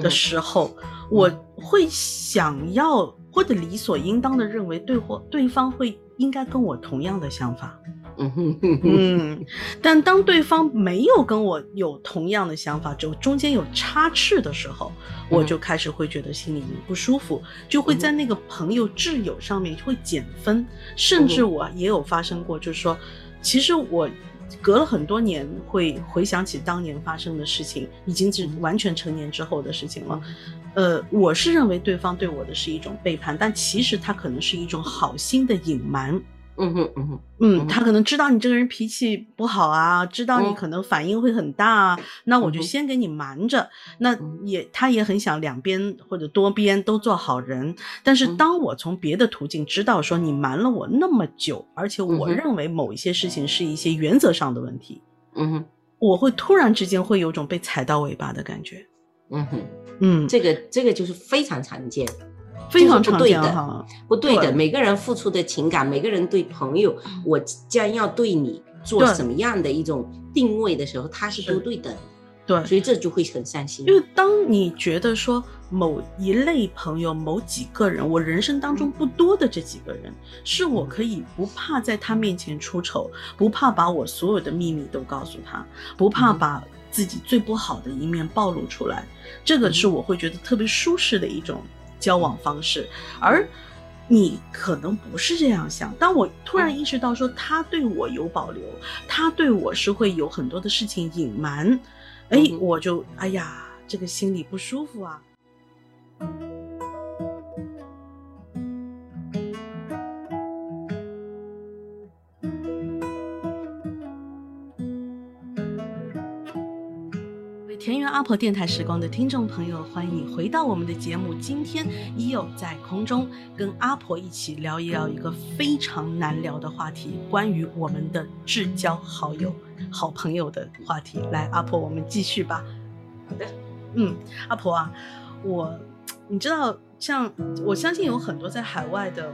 [0.00, 0.74] 的时候，
[1.10, 5.98] 我会想要或者理所应当的认为对或对方会。
[6.18, 7.76] 应该跟我同样的想法，
[8.16, 9.44] 嗯
[9.82, 14.92] 但当对方没有跟我有同样的想法，就中间有差池的时候，
[15.28, 20.64] 我就开始会觉得心里面不舒服，就会在那个朋友挚友上面会减分，
[20.94, 22.96] 甚至我也有发生过，就是说，
[23.40, 24.08] 其实我。
[24.60, 30.20] 隔了很多年，会回想起当年发生的事情，已经是完全成年之后的事情了。
[30.74, 36.20] 呃，我是认为对方对我的是一种背叛，但其实他可能是一种好心的隐瞒。
[36.58, 43.70] 嗯哼嗯哼嗯，他可能知道你这个人脾气不好啊，知道你可能反应会很大啊，那我就先给你瞒着。
[43.98, 55.00] 那也他也很想两边或者多边都做好人，但是当我从别的途径知道说你瞒了我那么久，而且我认为某一些事情是一些原则上的问题，
[55.34, 55.64] 嗯哼，
[55.98, 58.86] 我会突然之间会有种被踩到尾巴的感觉。
[59.30, 59.58] 嗯哼
[60.02, 62.06] 嗯，这个这个就是非常常见。
[62.70, 64.50] 非常不对的，不对的。
[64.50, 67.38] 每个人付出的情感，每个人对朋友，我
[67.68, 71.94] 将要对你做什么样的一种定位的时候，他是不对的。
[72.46, 73.86] 对，所以这就会很伤心。
[73.86, 80.10] 因为当你觉得说某一类朋友、某几个人，我人生当中不多的这几个人，
[80.42, 85.64] 是我可以不怕在他面前出丑，不怕把我所有的秘密都告诉他，
[85.98, 89.04] 不怕把自己最不好的一面暴露出来，
[89.44, 91.62] 这个是我会觉得特别舒适的一种
[91.98, 92.88] 交往方式。
[93.18, 93.48] 而
[94.06, 95.94] 你可能不是这样想。
[95.94, 98.62] 当我突然意识到说他对我有保留，
[99.08, 101.80] 他对我是会有很多的事情隐瞒。
[102.28, 105.20] 哎，我就哎呀，这个心里不舒服啊。
[117.84, 121.34] 田园阿婆电台时光的听众朋友，欢迎你回到我们的节目。
[121.34, 121.84] 今天
[122.16, 129.52] 已有在空中跟阿婆一起聊一聊一个非常难聊的话题，关于我们的至交好友。
[129.90, 132.64] 好朋友的话题，来阿婆，我们继续吧。
[133.28, 133.44] 好的，
[133.94, 134.14] 嗯，
[134.46, 134.92] 阿婆啊，
[135.42, 135.76] 我
[136.28, 137.32] 你知道，像
[137.66, 139.32] 我相信有很多在海外的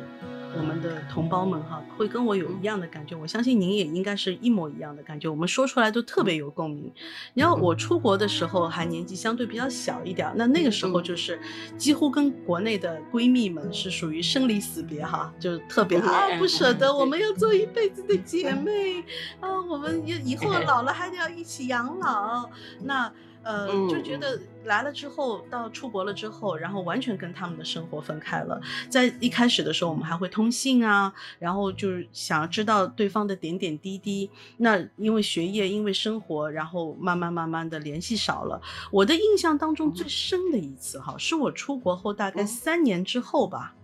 [0.57, 3.15] 我们的同胞们哈，会跟我有一样的感觉。
[3.15, 5.29] 我相信您也应该是一模一样的感觉。
[5.29, 6.91] 我们说出来都特别有共鸣。
[7.35, 11.39] 然后我出国的时候还年纪相对比较小一点，那那个时候就是
[11.77, 19.05] 几乎跟国内的闺蜜们是属于生离死别哈，就是特别啊不舍得，我们要做一辈子的姐妹
[19.41, 22.49] 啊，我们以以后老了还得要一起养老。
[22.83, 23.13] 那。
[23.43, 28.61] 呃，就觉得来了之后，到出国了之后，然后完全跟他们的生活分开了。
[28.91, 34.29] 在一开始的时候，我们还会通信啊，然后就是想要知道对方的点点滴滴。
[34.59, 38.61] 那因为学业，因为生活，然后慢慢慢慢的联系少了。
[38.91, 43.75] 我的印象当中最深的一次哈，是我出国后大概三年之后吧，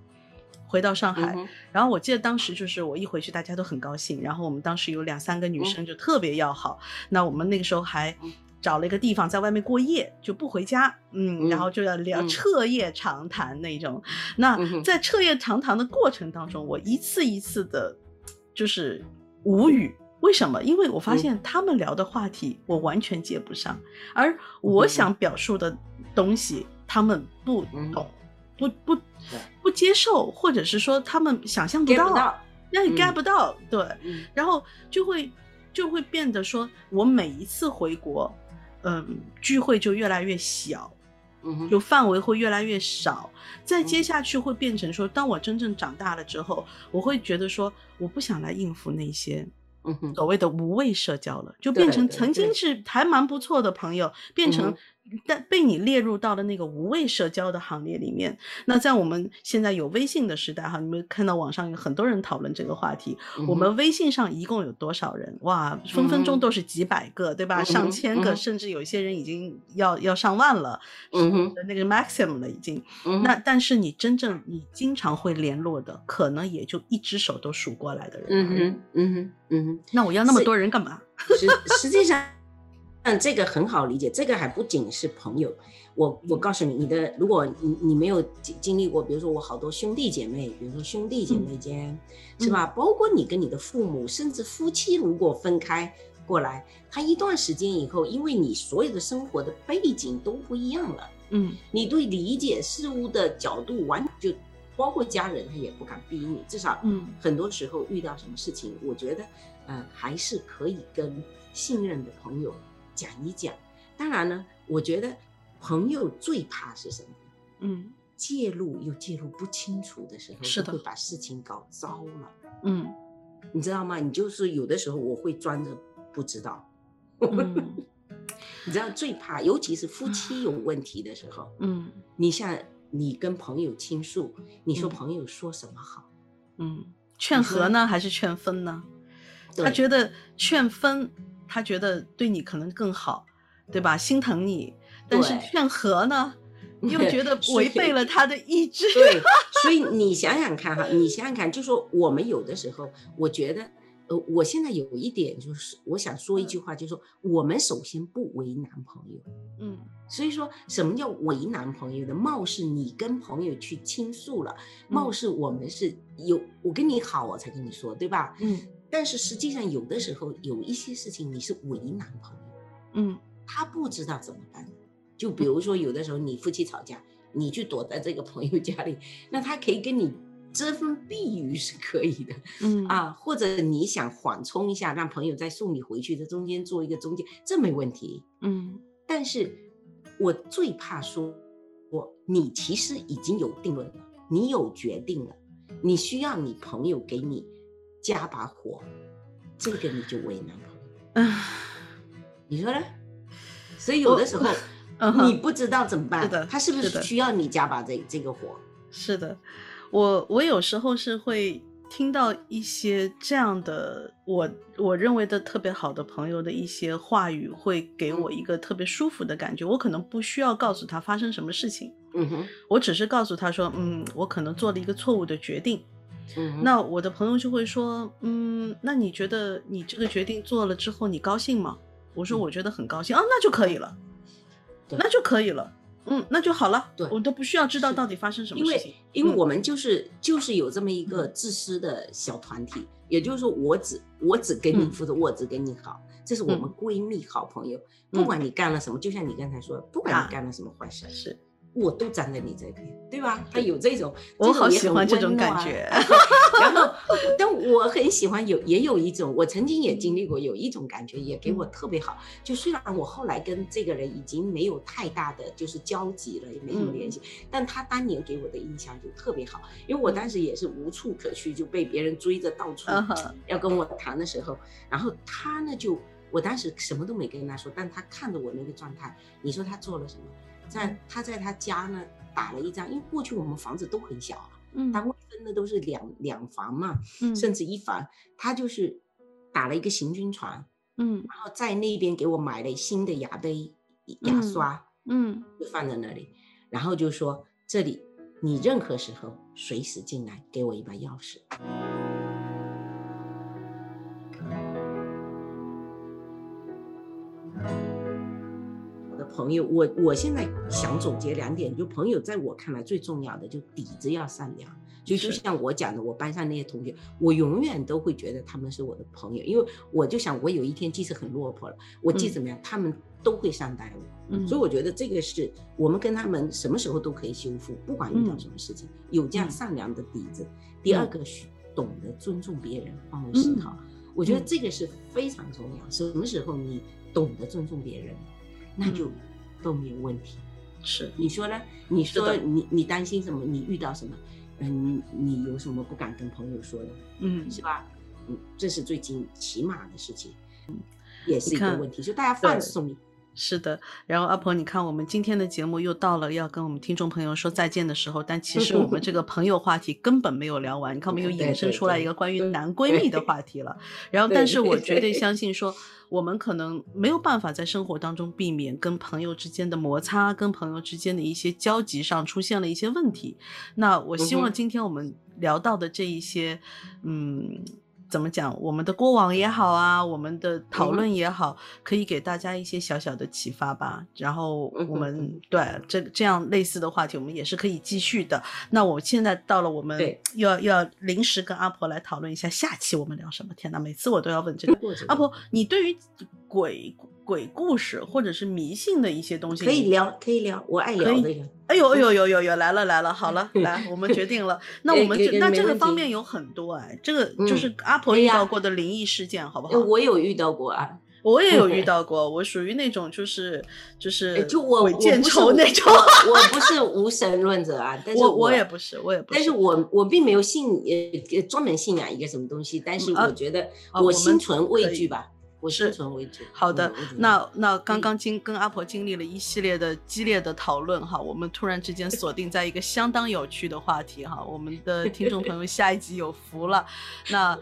[0.67, 1.35] 回到上海。
[1.73, 4.21] 然后我记得当时就是我一回去，大家都很高兴。
[4.21, 6.79] 然后我们当时有两三个女生就特别要好。
[7.09, 8.15] 那我们那个时候还。
[8.65, 14.03] 找了一个地方在外面过夜，就不回家，嗯，然后就要聊彻夜长谈那种。
[14.39, 17.95] 那在彻夜长谈的过程当中，我一次一次的，
[18.55, 19.05] 就是
[19.43, 19.95] 无语。
[20.21, 20.63] 为什么？
[20.63, 23.79] 因为我发现他们聊的话题我完全接不上，
[24.15, 25.77] 而我想表述的
[26.15, 28.07] 东西他们不懂，
[28.57, 28.99] 不不
[29.63, 32.35] 不接受，或者是说他们想象不到，
[32.73, 33.87] 那你 get 不到，对，
[34.33, 35.31] 然后就会
[35.71, 38.35] 就会变得说，我每一次回国。
[38.85, 40.93] 嗯，聚会就越来越小，
[41.43, 43.31] 嗯，就范围会越来越少。
[43.65, 49.47] 再接下去会变成说，当我真正长大了之后，我会觉得说，我不想来应付那些，
[49.85, 54.75] 嗯所谓的无谓社交了，就变成曾经是还蛮不错的朋友，变成。
[55.27, 58.37] 但被你列入到了那个无谓社交的行列里面。
[58.67, 63.17] 那在我们现在有微信的时代哈，你们看到网上有很多人讨论这个话题。
[63.47, 65.39] 我们微信上一共有多少人？
[65.43, 67.63] 哇，分分钟都是几百个，对吧？
[67.63, 70.81] 上千个，甚至有些人已经要要上万了。
[71.13, 72.83] 嗯，那个 maximum 了已经。
[73.23, 78.29] 那但是你真正你经常会联络的，可能也就一只手都数过来的人。
[78.31, 79.81] 嗯哼，嗯哼，嗯哼。
[79.93, 81.01] 那我要那么多人干嘛？
[81.39, 81.47] 实
[81.79, 82.25] 实际上。
[83.05, 85.55] 但这个很好理解，这个还不仅是朋友。
[85.95, 91.97] 我我告诉你，你的如果你你没有经经历过，比如说我好多兄弟姐妹，比如说兄弟姐妹间，
[92.41, 92.67] 是吧？
[92.69, 95.95] 包括你跟你的父母，甚至夫妻如果分开
[96.27, 104.33] 过来，他一段时间以后，因为你所有的生活的背景都不一样了，嗯，你对理解事物的角度完就
[104.77, 106.43] 包括家人，他也不敢逼你。
[106.49, 109.23] 至少，嗯，很多时候遇到什么事情，我觉得，
[109.69, 112.53] 嗯，还是可以跟信任的朋友。
[112.95, 113.55] 讲一讲，
[113.97, 115.17] 当然呢，我觉得
[115.61, 117.09] 朋友最怕是什么？
[117.61, 122.31] 嗯，介入又介入不清楚的时候，是的，会把事情搞糟了。
[122.65, 122.93] 嗯，
[123.53, 123.99] 你知道吗？
[123.99, 125.71] 你就是有的时候我会装着
[126.13, 126.69] 不知道。
[128.67, 131.51] 你知道最怕，尤其是夫妻有问题的时候。
[131.61, 132.59] 嗯，你像
[132.91, 136.11] 你跟朋友倾诉，你说朋友说什么好？
[136.57, 136.85] 嗯，
[137.19, 138.83] 劝和呢，还是劝分呢？
[139.57, 141.11] 他觉得劝分。
[141.49, 143.27] 他觉得对你可能更好，
[143.71, 143.97] 对吧？
[143.97, 144.75] 心疼你，
[145.09, 146.35] 但是劝和呢，
[146.83, 148.85] 又觉得违背了他的意志。
[148.95, 149.21] 对，
[149.63, 153.63] 所以你想想看哈，你想想看，就说我们有的时候，我觉得，
[154.09, 159.21] 呃，我现在有一点就是，我想说一句话，就是说，我们首先不为难朋友。
[159.61, 162.15] 嗯，所以说什么叫为难朋友的？
[162.15, 164.55] 貌似你跟朋友去倾诉了，
[164.89, 168.35] 貌似我们是有我跟你好，我才跟你说，对吧？
[168.41, 168.59] 嗯。
[168.95, 172.45] 但是实际上，有的时候有一些事情你是为难朋友，
[172.93, 174.65] 嗯，他不知道怎么办。
[175.17, 178.97] 就比如说，有的时候你夫妻吵架，你去躲在这个朋友家里，
[179.33, 180.13] 那他可以跟你
[180.53, 188.79] 遮风避雨是可以的，嗯啊，或者你想缓冲一下，让朋友再送你回去，在中间做一个中介，这没问题，嗯。
[189.09, 189.53] 但是
[190.21, 191.35] 我最怕说，
[191.91, 193.95] 我你其实已经有定论了，
[194.31, 195.35] 你有决定了，
[195.83, 197.45] 你需要你朋友给你
[198.05, 198.81] 加把火，
[199.59, 200.65] 这个你就为难了。
[201.15, 201.33] 嗯，
[202.47, 202.79] 你说呢？
[203.79, 204.49] 所以有的时候
[205.27, 208.57] 你不知道怎么办，他是不是需要你加把这这个火？
[208.91, 209.37] 是的，
[209.91, 211.61] 我我有时候是会。
[211.91, 219.65] 听到一些这样的我我认为的特别好的朋友的一些话语，会给我一个特别舒服的感觉。
[219.65, 225.85] 我可能不需要告诉他发生什么事情，嗯哼，我只是告诉他说，嗯，我可能做了一个错误的决定。
[226.37, 231.79] 嗯，那我的朋友就会说，嗯，那你觉得你这个决定做了之后你高兴吗？
[232.15, 233.97] 我说我觉得很高兴啊，那就可以了，
[234.91, 235.73] 那就可以了。
[236.07, 236.93] 嗯，那就好了。
[236.97, 251.39] 对，我都不需要知道到底发生什么事情，因为因为我们就是就是有这么一个自私的小团体，也就是说，我只我只跟你负责，我只跟你好，这是我们闺蜜好朋友，不管你干了什么，就像你刚才说，不管你干了什么坏事，是。
[251.75, 253.45] 我都站在你这边，对吧？
[253.53, 255.89] 他有这种，我好喜欢这种感觉。
[256.61, 256.95] 然后，
[257.37, 262.17] 但我很喜欢有，也有一种，我曾经也经历过，有一种感觉也给我特别好。
[262.45, 267.21] 就虽然我后来跟这个人已经没有太大的就是交集了，也没什么联系，
[267.51, 269.61] 但他当年给我的印象就特别好。
[269.89, 272.89] 因为我当时也是无处可去，就被别人追着到处
[273.49, 274.57] 要跟我谈的时候，
[274.89, 275.99] 然后他呢就，
[276.31, 280.23] 我当时什么都没跟他说，但他看着我那个状态，你说他做了什么？
[280.69, 282.03] 在他在他家呢
[282.35, 288.07] 打了一张，因为过去我们房子都很小啊，嗯，单位分的都是两两房嘛，嗯，甚至一房，
[288.37, 289.01] 他就是
[289.53, 290.65] 打了一个行军床，
[290.97, 293.73] 嗯，然后在那边给我买了新的牙杯、
[294.21, 296.29] 牙刷，嗯，就放在那里，
[296.71, 298.01] 然后就说这里
[298.41, 301.39] 你任何时候随时进来，给我一把钥匙。
[309.35, 314.71] 朋友，我我现在想总结两点，就朋友在我看来最重要的就底子要善良，
[315.05, 323.93] 就就像我讲的，我班上那些同学，我永远都会觉得他们是我的朋友，因为我就想我有一天即使很落魄了，我即怎么样，他们都会善待
[324.31, 330.47] 我，所以我觉得这个是我们跟他们什么时候都可以修复，不管遇到什么事情，有这样善良的底子。
[330.83, 333.77] 第二个是懂得尊重别人，换位思考，
[334.15, 335.91] 我觉得这个是非常重要。
[335.91, 336.81] 什么时候你
[337.13, 338.15] 懂得尊重别人？
[338.77, 339.11] 那就
[339.63, 340.39] 都没有问题，
[340.83, 341.61] 是你说呢？
[341.89, 343.45] 你说你你担心什么？
[343.45, 344.17] 你遇到什么？
[344.59, 346.89] 嗯，你有什么不敢跟朋友说的？
[347.21, 347.87] 嗯，是吧？
[348.29, 350.33] 嗯，这是最近起码的事情，
[350.69, 350.77] 嗯，
[351.27, 352.95] 也是一个问题，就大家放松。
[353.35, 363.77] 是的，然后阿婆，你看我们今天的节目又到了要跟我们听众朋友说再见的时候，但其实我们这个朋友话题根本没有聊完，你看我们又衍生出来一个关于男闺蜜的话题了。
[364.11, 365.75] 然后，但是我 绝对相信说，
[366.09, 373.37] 我们可能没有办法在生活当中避免跟朋友之间的摩擦，跟朋友之间的一些交集上出现了一些问题。
[373.75, 376.61] 那我希望今天我们聊到的这一些，
[377.03, 377.65] 嗯。
[378.09, 378.57] 怎么讲？
[378.61, 384.05] 我们的过往也好啊，我们的讨论也好，可以给大家一些小小的启发吧。
[384.17, 388.41] 然后我们对这这样类似的话题，我们也是可以继续的。
[388.71, 389.99] 那我现在到了，我们
[390.37, 393.53] 要要临时跟阿婆来讨论一下下期我们聊什么？
[393.55, 394.79] 天哪，每次我都要问这个。
[395.09, 395.99] 阿婆，你对于
[396.55, 396.97] 鬼？
[397.25, 401.41] 鬼故事或者是迷信的一些东西，可以聊，可以聊，我爱聊这个。
[401.69, 404.61] 哎呦，哎呦，呦呦呦，来了来了，好了， 来，我们决定了。
[404.85, 409.79] 那我们这那这个方面有很多哎，这个就是阿婆遇到过的灵异事件，好不好？
[409.79, 410.87] 我有遇到过啊，
[411.25, 413.65] 我也有遇到过，我属于那种就是
[413.99, 420.67] 就是就我见愁那种，我不是无神论者啊，但是我也不是，我也不是，但是我我并没有信
[421.33, 425.29] 呃专门信仰一个什么东西，但是我觉得我心存畏惧吧。
[425.65, 425.91] 我是
[426.53, 436.85] 好的，那那刚刚经跟阿婆经历了一系列的激烈的讨论哈，我们突然之间锁定在一个相当有趣的话题哈，我们的听众朋友下一集有福了，
[437.31, 437.59] 那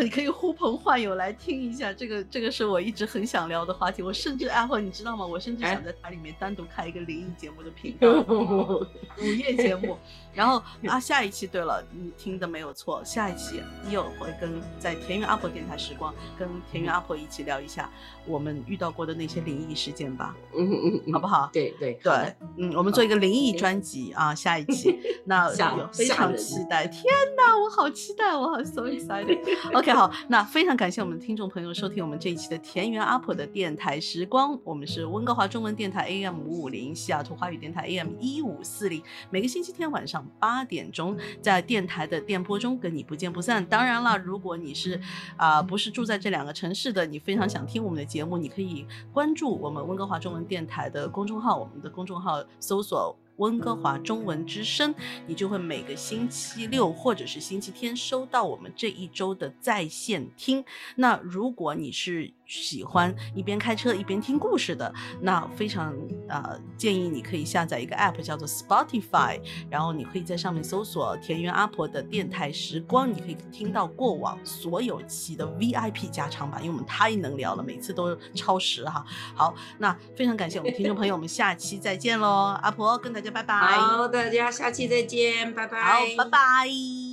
[0.00, 5.26] 你可以呼朋唤友来听一下，这个这个是我一直很想聊的话题，我甚至阿婆你知道吗？
[5.26, 8.06] 我甚至想在台里面单独开一个灵异节目的频道，
[9.16, 9.96] 午夜节目。
[10.34, 17.90] 然后 啊，下一期对了，你听的没有错，下一期又会跟在田园阿婆电台时光，跟田园阿婆一起聊一下
[18.26, 21.50] 我们遇到过的那些灵异事件吧，嗯嗯嗯，好不好？
[21.52, 22.12] 对对对，
[22.56, 25.48] 嗯，我们做一个灵异专辑啊，下一期， 那
[25.92, 27.04] 非常期待，天
[27.36, 29.38] 哪，我好期待，我好 so excited。
[29.76, 40.19] OK，好，那非常感谢我们听众朋友收听我们这一期的田园阿婆的电台时光，我们是温哥华中文电台 AM 五五零，西雅图华语电台 AM 一五四零，每个星期天晚上。
[40.38, 43.64] 八点钟在电台的电波中跟你不见不散。
[43.66, 45.00] 当然了，如果你是
[45.36, 53.16] 啊不是住在这两个城市的，你非常想听我们的节目，你可以关注我们温哥华中文电台的公众号，我们的公众号搜索。
[53.36, 54.94] 温哥华中文之声，
[55.26, 60.62] 你就会每个星期六或者是星期天收到我们这一周的在线听。
[60.96, 64.92] 那如果你是喜欢一边开车一边听故事的，
[65.22, 65.96] 那非常
[66.28, 69.40] 呃建议你可以下载一个 app 叫做 Spotify，
[69.70, 79.02] 然后你可以在上面搜索田园阿婆的电台时光，你可以听到过往所有期的 VIP 加长版，因为我们太能聊了，每次都超时哈。
[79.34, 83.30] 好，那非常感谢我们听众朋友，我们下期再见喽，阿婆跟大家。
[83.30, 87.09] 拜拜，好，大家下期再见，拜拜，好，拜拜。